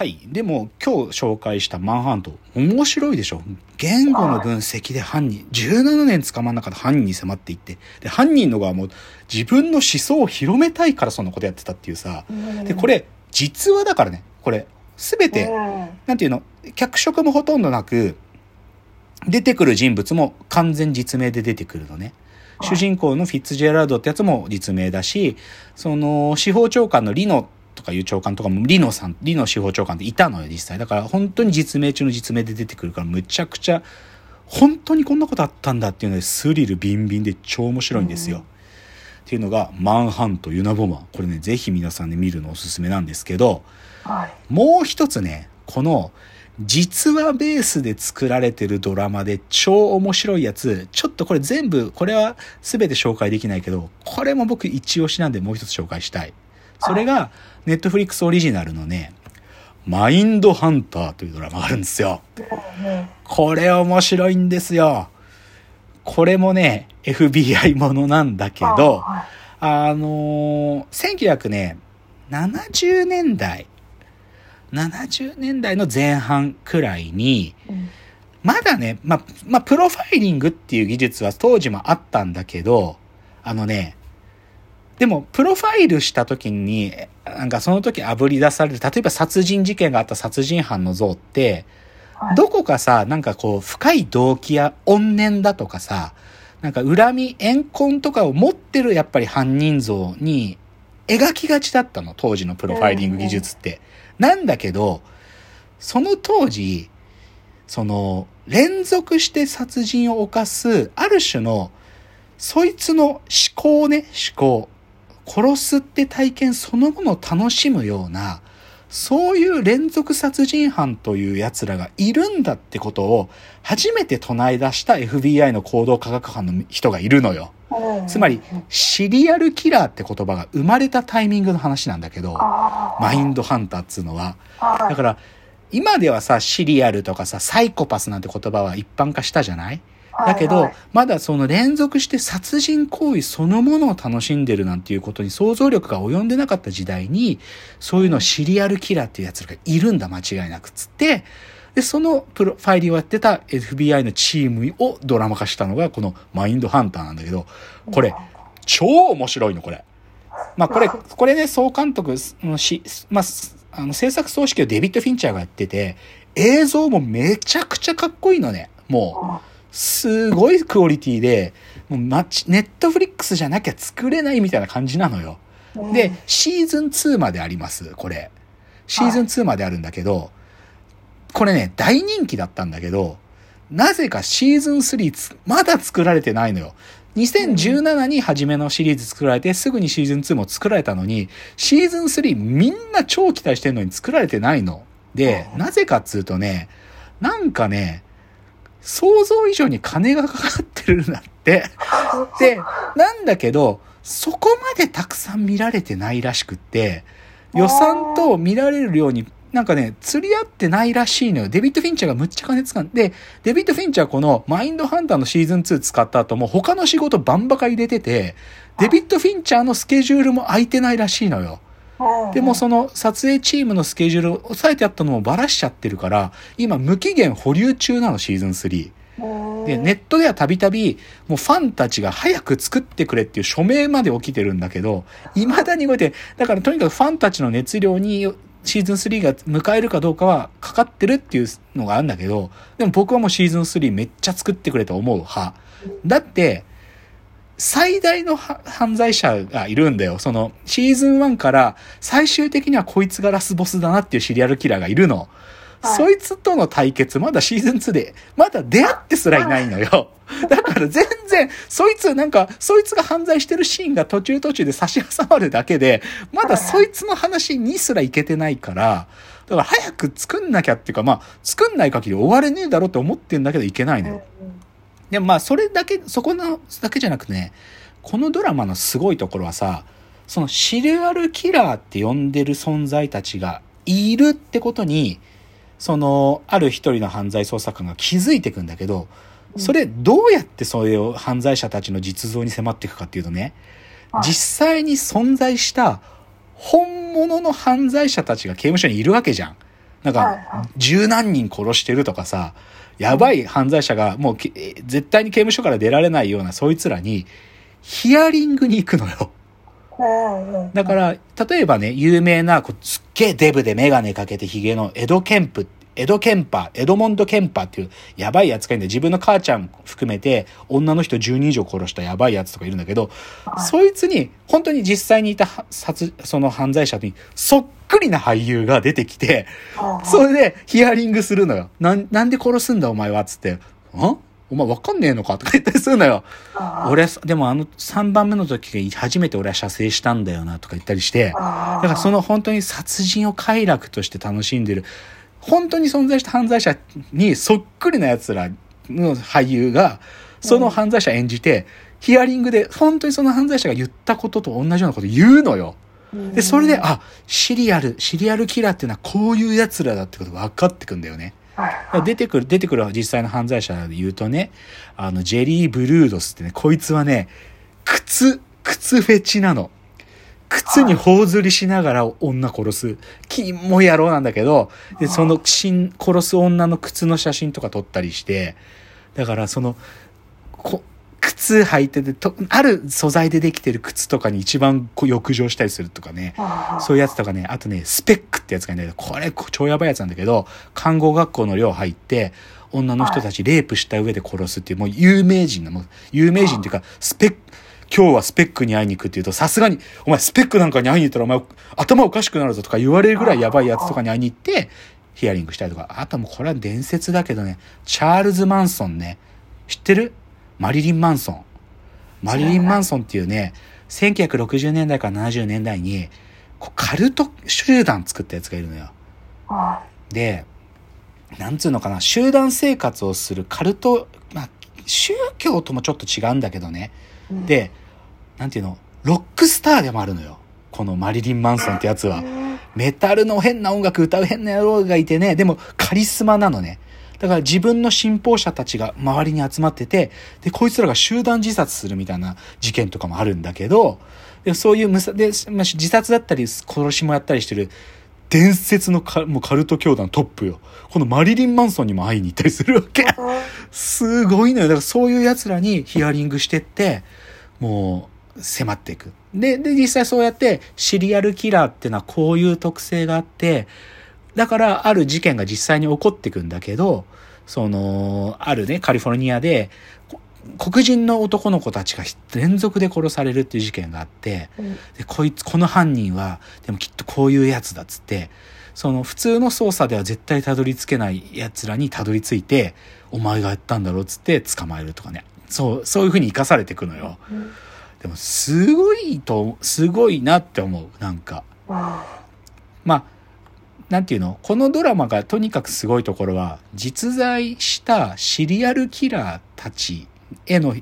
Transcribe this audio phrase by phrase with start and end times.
[0.00, 0.18] はい。
[0.24, 3.42] でも今日紹介したマンハント、面白いでしょ？
[3.76, 8.88] 言語の分析で犯人、17年捕まんなかった犯人に迫っていって、で、犯人の側も
[9.30, 12.24] 自分の思想を広めたいからそんなことやってたっていうさ、
[12.64, 14.66] で、これ、実話だからね、これ、
[14.96, 15.50] すべて、
[16.06, 16.42] なんていうの、
[16.76, 18.16] 脚色もほとんどなく、
[19.28, 22.14] 出てくる人物も完全実名で出てくるのね。
[22.62, 25.36] 主人公のフィッツジェラルドってやつも実名だし、
[25.76, 30.78] その、司法長官のリノとかいう長官とかも、リノさん、リノ司法長官っていたのよ、実際。
[30.78, 33.82] だから本当に実名中の実名で出てくるから、むちゃくちゃ、
[34.46, 38.38] 本当にこんなことあったんだっていうので、スリルビンビンで超面白いんですよ。
[38.38, 38.44] うん、っ
[39.24, 41.06] ていうのが、マンハント、ユナボマン。
[41.12, 43.62] これね、ぜひ皆さんね、見るのおすすめなんですけど、
[44.02, 46.10] はい、もう一つね、この、
[46.62, 56.34] 実話ベースで作られてるドラマで超面白いやつ、ちょっとこれ全部、これは全て紹介できないけど、これも僕一押しなんでもう一つ紹介したい。
[56.80, 57.30] それが、
[57.66, 59.12] ネットフリックスオリジナルのね、
[59.86, 62.22] マインドハンターというドラマがあるんですよ。
[63.24, 65.08] これ面白いんですよ。
[66.04, 69.04] これもね、FBI ものなんだけど、
[69.60, 71.76] あのー、
[72.30, 73.66] 1970年代、
[74.72, 77.54] 70年代の前半くらいに、
[78.42, 82.96] まだね、ま、まあ、プロファイリングっていう技術は当時もあったんだけど、
[83.42, 83.96] あのね、
[85.00, 86.92] でも、プロファイルした時に、
[87.24, 91.64] なんかその時炙り出される、例えば殺人事件があった殺人犯の像って、
[92.36, 96.12] どこかさ、なんかこう、深い動機や怨念だとかさ、
[96.60, 100.58] なんか恨み、怨恨とかを持ってるやっぱり犯人像に
[101.08, 103.80] 描きがちだったの、当時のプロファイリング技術って。
[104.18, 105.00] なんだけど、
[105.78, 106.90] その当時、
[107.66, 111.70] その、連続して殺人を犯す、ある種の、
[112.36, 113.22] そいつの思
[113.54, 114.04] 考ね、
[114.36, 114.68] 思考。
[115.32, 118.40] 殺すって体験そのものを楽しむような、
[118.88, 123.28] そういう連続殺人犯という奴らがいるんだってことを
[123.62, 127.52] 初めて唱え出した FBI の行動科学班の人がいるのよ。
[128.08, 132.34] つまり、シリアルキラーって言葉が生まれたタイミングの話なんだけど、
[132.98, 134.36] マインドハンターっつうのは。
[134.60, 135.16] だから、
[135.70, 139.80] 今ではさ、シリアルとかさ、サイコパスなんて言葉は一般化したじゃない？
[140.26, 147.38] だけど、まだその連続して殺人行為そのものを楽しんでるなんていうことに想像力が及んでなかった時代に、
[147.78, 151.24] そういうのシリアルキラーっていう奴らがいるんだ、間違いなくつって、
[151.74, 157.46] で、そのプロファイリーをやってた FBI のチームをドラマ化したのがこのマインドハンターなんだけど、
[157.92, 158.14] これ、
[158.66, 159.84] 超面白いの、これ。
[160.56, 163.24] まあこれ、これね、総監督のし、まあ、
[163.72, 165.96] あの制作総指揮をデビッド・フィンチャーがやってて、
[166.34, 168.70] 映像もめちゃくちゃかっこいいのね。
[168.88, 169.50] もう。
[169.70, 171.52] すごいクオリティで、
[171.88, 175.38] もうマッチ、ネットフリックスじゃなきゃ作れないみたいな感じなのよ。
[175.92, 178.30] で、シーズン2まであります、これ。
[178.86, 180.30] シーズン2まであるんだけど、
[181.32, 183.18] これね、大人気だったんだけど、
[183.70, 186.74] なぜかシーズン3まだ作られてないのよ。
[187.16, 194.82] 2017に初めのシリーズ作られて、すぐにシーズン2も作られたのに、シーズン3みんな超期待してんのに作られてないの。
[195.14, 196.68] で、なぜかっつうとね、
[197.20, 198.02] なんかね、
[198.80, 201.64] 想像以上に金がかかってるんだって。
[202.38, 202.60] で、
[202.96, 207.04] なんだけど、そこまでたくさん見られてないらしくって、
[207.54, 211.48] 予算と見られるように、なんかね、釣り合ってないらしいのよ。
[211.48, 218.36] デビッド・フィンチャーがむっちゃ金使うんで、デビッド・フィンチャーこのマインドハンターのシーズン2使った後も他の仕事バンバカ入れてて、
[218.78, 221.60] デビッド・フィンチャーのスケジュールも空いてないらしいのよ。
[222.32, 228.90] でもその撮影チームのスケジュールを抑えてあったのもバラしちゃってるから、今無期限保留中なの、シーズン3。
[229.66, 238.32] で、ネットではたびたび、もうファンたちが早く作ってくれっていう署名まで起きてるんだけど、未だに動いて、だからとにかくファンたちの熱量に
[238.64, 245.54] シーズン3が迎えるかどうかはかかってるっていうのがあるんだけど、でも僕はもうシーズン3めっちゃ作ってくれと思う派。
[246.06, 246.64] だって、
[247.60, 250.18] 最大の犯罪者がいるんだよ。
[250.18, 255.28] その、シーズン1から最終的にはこいつがラスボスだなっていうシリアルキラーがいるの。
[255.82, 260.08] はい、そいつとの対決、まだシーズン2で、まだ出会ってすらいないのよ。
[260.48, 266.02] だから全然、そいつなんか、そいつが犯罪してるシーンが途中途中で差し挟まるだけで、
[266.32, 269.06] まだそいつの話にすらいけてないから、
[269.46, 274.22] だから早く作んなきゃっていうか、まあ、作んない限り終われねえだろって思ってんだけどいけないのよ。
[275.10, 277.52] でもまあそれだけ、そこのだけじゃなくてね、
[278.02, 279.84] このドラマのすごいところはさ、
[280.26, 285.18] そのシリアルキラーって呼んでる存在たちがいるってことに、
[285.78, 289.08] その、ある一人の犯罪捜査官が気づいていくんだけど、
[289.56, 293.52] それどうやってそういう犯罪者たちの実像に迫っていくかっていうとね、
[294.24, 296.00] 実際に存在した
[296.54, 299.56] 本物の犯罪者たちが刑務所にいるわけじゃん。
[300.02, 302.54] なんか、十何人殺してるとかさ、
[303.00, 304.50] やばい犯罪者がもうけ
[304.84, 307.24] 絶対に刑務所から出られないようなそいつらに、
[307.80, 309.30] ヒアリングに行くのよ。
[310.74, 311.16] だから、
[311.48, 315.66] 例えばね、有名な、こうすっげえデブでメガネかけてヒゲのエド・ケンプ、
[315.96, 323.10] エド・ケンパー、エドモンド・ケンパーっていうやばいやつがいるんで、自分の母ちゃん含めて女の人10人以上殺したやばいやつとかいるんだけど、
[323.44, 323.66] はい。
[323.66, 329.46] そいつに、本当に実際にいたは殺、その犯罪者にそっくりな俳優が出てきて、
[330.04, 331.70] それでヒアリングするのよ。
[331.80, 333.60] なん、なんで殺すんだお前はっつって、ん
[334.52, 335.38] お前わかんねえのか？
[335.38, 336.24] とか言ったりするのよ。
[336.88, 344.84] 俺、でもあの3番目の時が初めて俺は射精したんだよなとか言ったりして、だからその本当に殺人を快楽として楽しんでる、
[345.40, 346.76] 本当に存在した犯罪者
[347.12, 348.48] にそっくりな奴ら
[348.88, 350.00] の俳優が、
[350.40, 351.66] その犯罪者演じて、
[352.00, 355.76] ヒアリングで本当にその犯罪者が言ったことと同じようなこと言うのよ。
[356.34, 361.34] で、それで、あ、シリアル、シリアルキラーっていうのはこういう奴らだってことが分かってくんだよね。
[362.04, 364.50] 出てくる、出てくる実際の犯罪者で言うとね、
[364.96, 367.28] あの、ジェリー・ブルードスってね、こいつはね、
[367.84, 369.70] 靴、靴フェチなの。
[370.50, 372.96] 靴に頬ずりしながら女殺す。
[373.28, 378.56] キモい野郎なんだけど、で、その死殺す女の靴の写真とか撮ったりして、
[379.14, 379.76] だからその、
[380.52, 380.82] こ
[381.20, 386.34] 靴履いててと、ある素材でできてる靴とかに一番こう浴場したりするとかね。
[386.80, 392.32] そういうやつとかね、あとね、スペックってやつがいるんだけど、これ超やばいやつなんだけど、看護学校の寮入って、
[392.72, 397.36] 女の人たちレイプした上で殺すっていう、もう有名人な、もう有名人っていうか、スペック、
[397.94, 401.42] 今日はスペックに会いに行くって言うと、さすがに、お前スペックなんかに会いに行ったらお前
[401.76, 404.70] 頭おかしくなるぞとか言われるぐらいやばいやつとかに会いに行って、
[405.14, 409.18] ヒアリングしたりとか、あともうこれは伝説だけどね、チャールズ・マンソンね、
[409.66, 410.12] 知ってる？
[410.58, 411.44] マリリン・マンソン。
[412.22, 413.54] マリリン・マンソンっていうね、
[413.88, 416.08] 1960年代から70年代に、
[416.58, 418.92] こうカルト集団作ったやつがいるのよ。
[420.10, 420.44] で、
[421.38, 424.48] なんつうのかな、集団生活をするカルト、まあ、
[424.86, 426.92] 宗教ともちょっと違うんだけどね。
[427.30, 427.70] で、
[428.40, 430.38] なんていうの、ロックスターでもあるのよ。
[430.70, 432.24] このマリリン・マンソンってやつは。
[432.74, 436.78] メタルの変な音楽歌う変な野郎がいてね、でもカリスマなのね。
[437.18, 440.10] だから自分の信奉者たちが周りに集まってて、
[440.40, 443.98] で、こいつらが集団自殺するみたいな事件とかもあるんだけど、
[444.44, 447.68] でそういうむさで、まあ、自殺だったり殺しもやったりしてる
[448.30, 450.60] 伝説のカもうカルト教団トップよ。
[450.88, 453.04] このマリリン・マンソンにも会いに行ったりするわけ。
[453.70, 454.68] すごいのよ。
[454.68, 457.02] だからそういう奴らにヒアリングしてって、
[457.58, 458.09] もう
[458.42, 459.12] 迫っていく。
[459.34, 463.66] で、で、実際そうやってシリアルキラーっていうのはこういう特性があって、
[464.34, 467.04] だからある事件が実際に起こっていくんだけど、
[467.46, 469.70] その、あるね、カリフォルニアで、
[470.56, 472.04] こ黒人の男の子たちが
[472.34, 474.48] 連続で殺されるっていう事件があって、
[474.96, 478.30] で、こいつ、この犯人は、でもきっとこういうやつだっつって、
[478.74, 482.74] その普通の捜査では絶対たどり着けない奴らにたどり着いて、
[483.10, 485.24] お前がやったんだろうっつって捕まえるとかね。
[485.48, 487.18] そう、そういう風に生かされていくのよ。
[488.00, 490.86] でも、すごいと、すごいなって思う。
[490.98, 491.44] なんか。
[491.68, 493.04] まあ、
[493.88, 494.38] なんていうの？
[494.42, 500.06] このドラマがとにかくすごいところは、実在したシリアルキラーたち
[500.46, 500.74] への、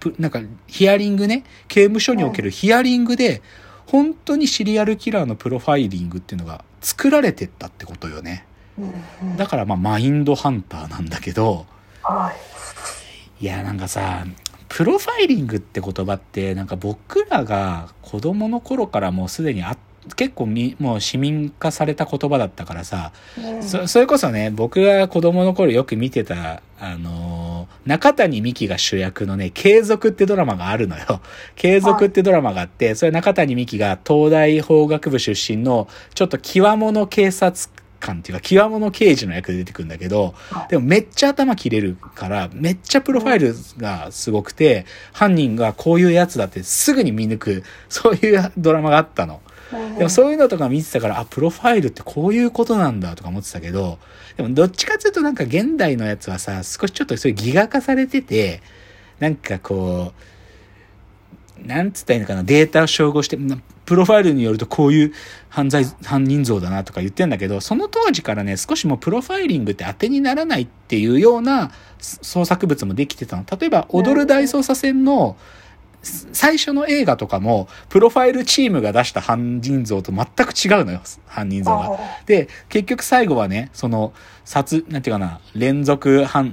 [0.00, 3.42] ぷなんか、ヒアリングね、刑務所におけるヒアリングで、
[3.86, 8.46] 本当にシリアルキラーのプロファイリングっていうのが作られてったってことよね。
[9.36, 11.66] だからまあ、マインドハンターなんだけど、
[13.40, 14.24] いや、なんかさ、
[14.74, 19.76] プロファイリングって言葉って、なんか僕らが子供の頃からもうすでにあ
[20.16, 23.12] 結構みもう市民化された言葉だったからさ、
[23.60, 31.20] そそれこそね、僕が子供の頃よく見てた、あのー中谷美紀が主役のね、継続ってドラマがあるのよ。
[31.54, 37.68] 継続ってドラマがあって、それ中谷美紀が東大法学部出身の、ちょっと極物警察
[38.04, 40.34] 官っていうか、極物刑事の役で出てくるんだけど、
[40.68, 49.40] でもめっちゃ頭切れるから、めっちゃプロファイルがすごくて、犯人がこういうやつだってすぐに見抜く、そういうドラマがあったの。
[49.98, 53.98] でもそういうのとか見てたから、あ、プロファイルってこういうことなんだとか思ってたけど、
[54.36, 58.60] でもどっちかっていうとなんか現代のやつはさ、少しちょっとそういうギガ化されてて、
[59.18, 60.33] なんかこう、
[61.58, 65.12] なんつったらいいのかな、データを照合して、なプロファイルによるとこういう
[65.48, 73.44] 犯罪、犯人像だなとか言ってんだけど、その当時からね、少しもうプロファイリングって当てにならないっていうような創作物もできてたの。
[73.58, 75.36] 例えば、踊る大捜査線の、
[76.32, 81.98] 最初の映画とかも、プロファイルチームが出した犯人像と全く違うのよ、犯人像が。
[82.26, 84.12] で、結局最後はね、その、
[84.44, 86.50] 殺、なんていうかな、連続犯、は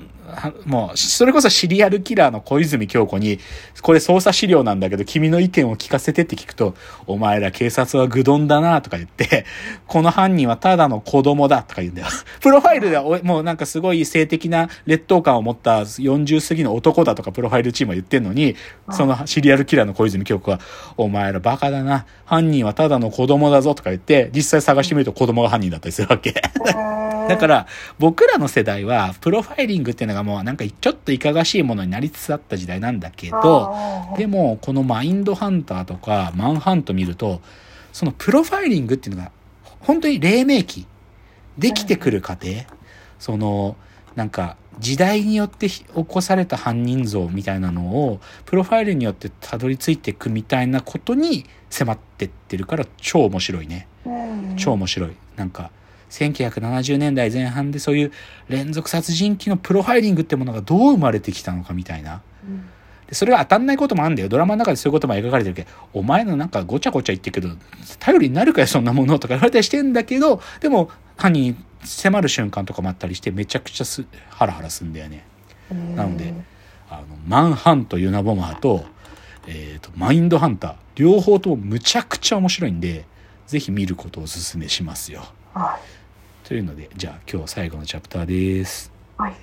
[0.66, 3.40] もう、それこそシリアルキラーの小泉京子に、
[3.82, 6.76] これ捜査資料なんだけど、君の意見を聞かせてって聞くと、
[7.08, 9.46] お前ら警察は愚鈍だなとか言って、
[9.88, 12.08] この犯人はただの子供だとか言うんだよ。
[12.42, 18.56] プロファイルではお、もうなんかすごい性的な劣等感を持った40過ぎの男だとかプロファイルチームは言ってんのに、
[18.92, 20.60] そのシリアルキラーの小泉京子は、
[20.98, 22.06] お前らバカだな。
[22.26, 26.34] 犯人はただの子供だぞとか言って、実際探してみると子供が犯人だったりするわけ。
[27.28, 27.68] だから、
[28.00, 33.74] 僕らの世代は、プロファイリングっていうのがもうなんかちょっといかがわしいものになりつつあった時代なんだけど、
[34.18, 37.42] でも、このマインドハンターとか、マンハント見ると、
[37.94, 39.32] そのプロファイリングっていうのが、
[39.80, 40.86] 本当に黎明期、
[41.58, 42.52] できてくる過程、
[43.20, 43.76] その、
[44.16, 53.88] なんか、時代によって起こされた犯人像みたいなのを、プロファイルによってたどり着いていくみたいなことに迫ってってるから超面白いね。
[54.58, 55.12] 超面白い。
[55.36, 55.72] なんか、
[56.12, 58.12] 1970年代前半でそういう
[58.50, 62.22] 連続殺人鬼のプロファイリングってものがどう生まれてきたのかみたいな。
[63.08, 64.30] でそれは当たんないこともあるんだよ。
[64.30, 67.56] ドラマの中でそういうことも描かれてるけど、お前のなんかごちゃごちゃ言ってるけど、
[68.00, 75.26] 頼りになるかよ、そんなものとか言われたりしてんだけど、でも、犯人に迫る瞬間とかもあったりして、めちゃくちゃすハラハラすんだよね。
[75.96, 76.34] なので、
[76.90, 78.86] あの、マンハント・ユナボマーと、
[79.48, 83.06] えっ、と、マインドハンター、両方ともむちゃくちゃ面白いんで、
[83.48, 85.26] ぜひ見ることをお勧めしますよ。
[85.54, 85.80] は
[86.52, 88.92] というので、じゃあ今日最後のチャプターです。
[89.18, 89.34] はい。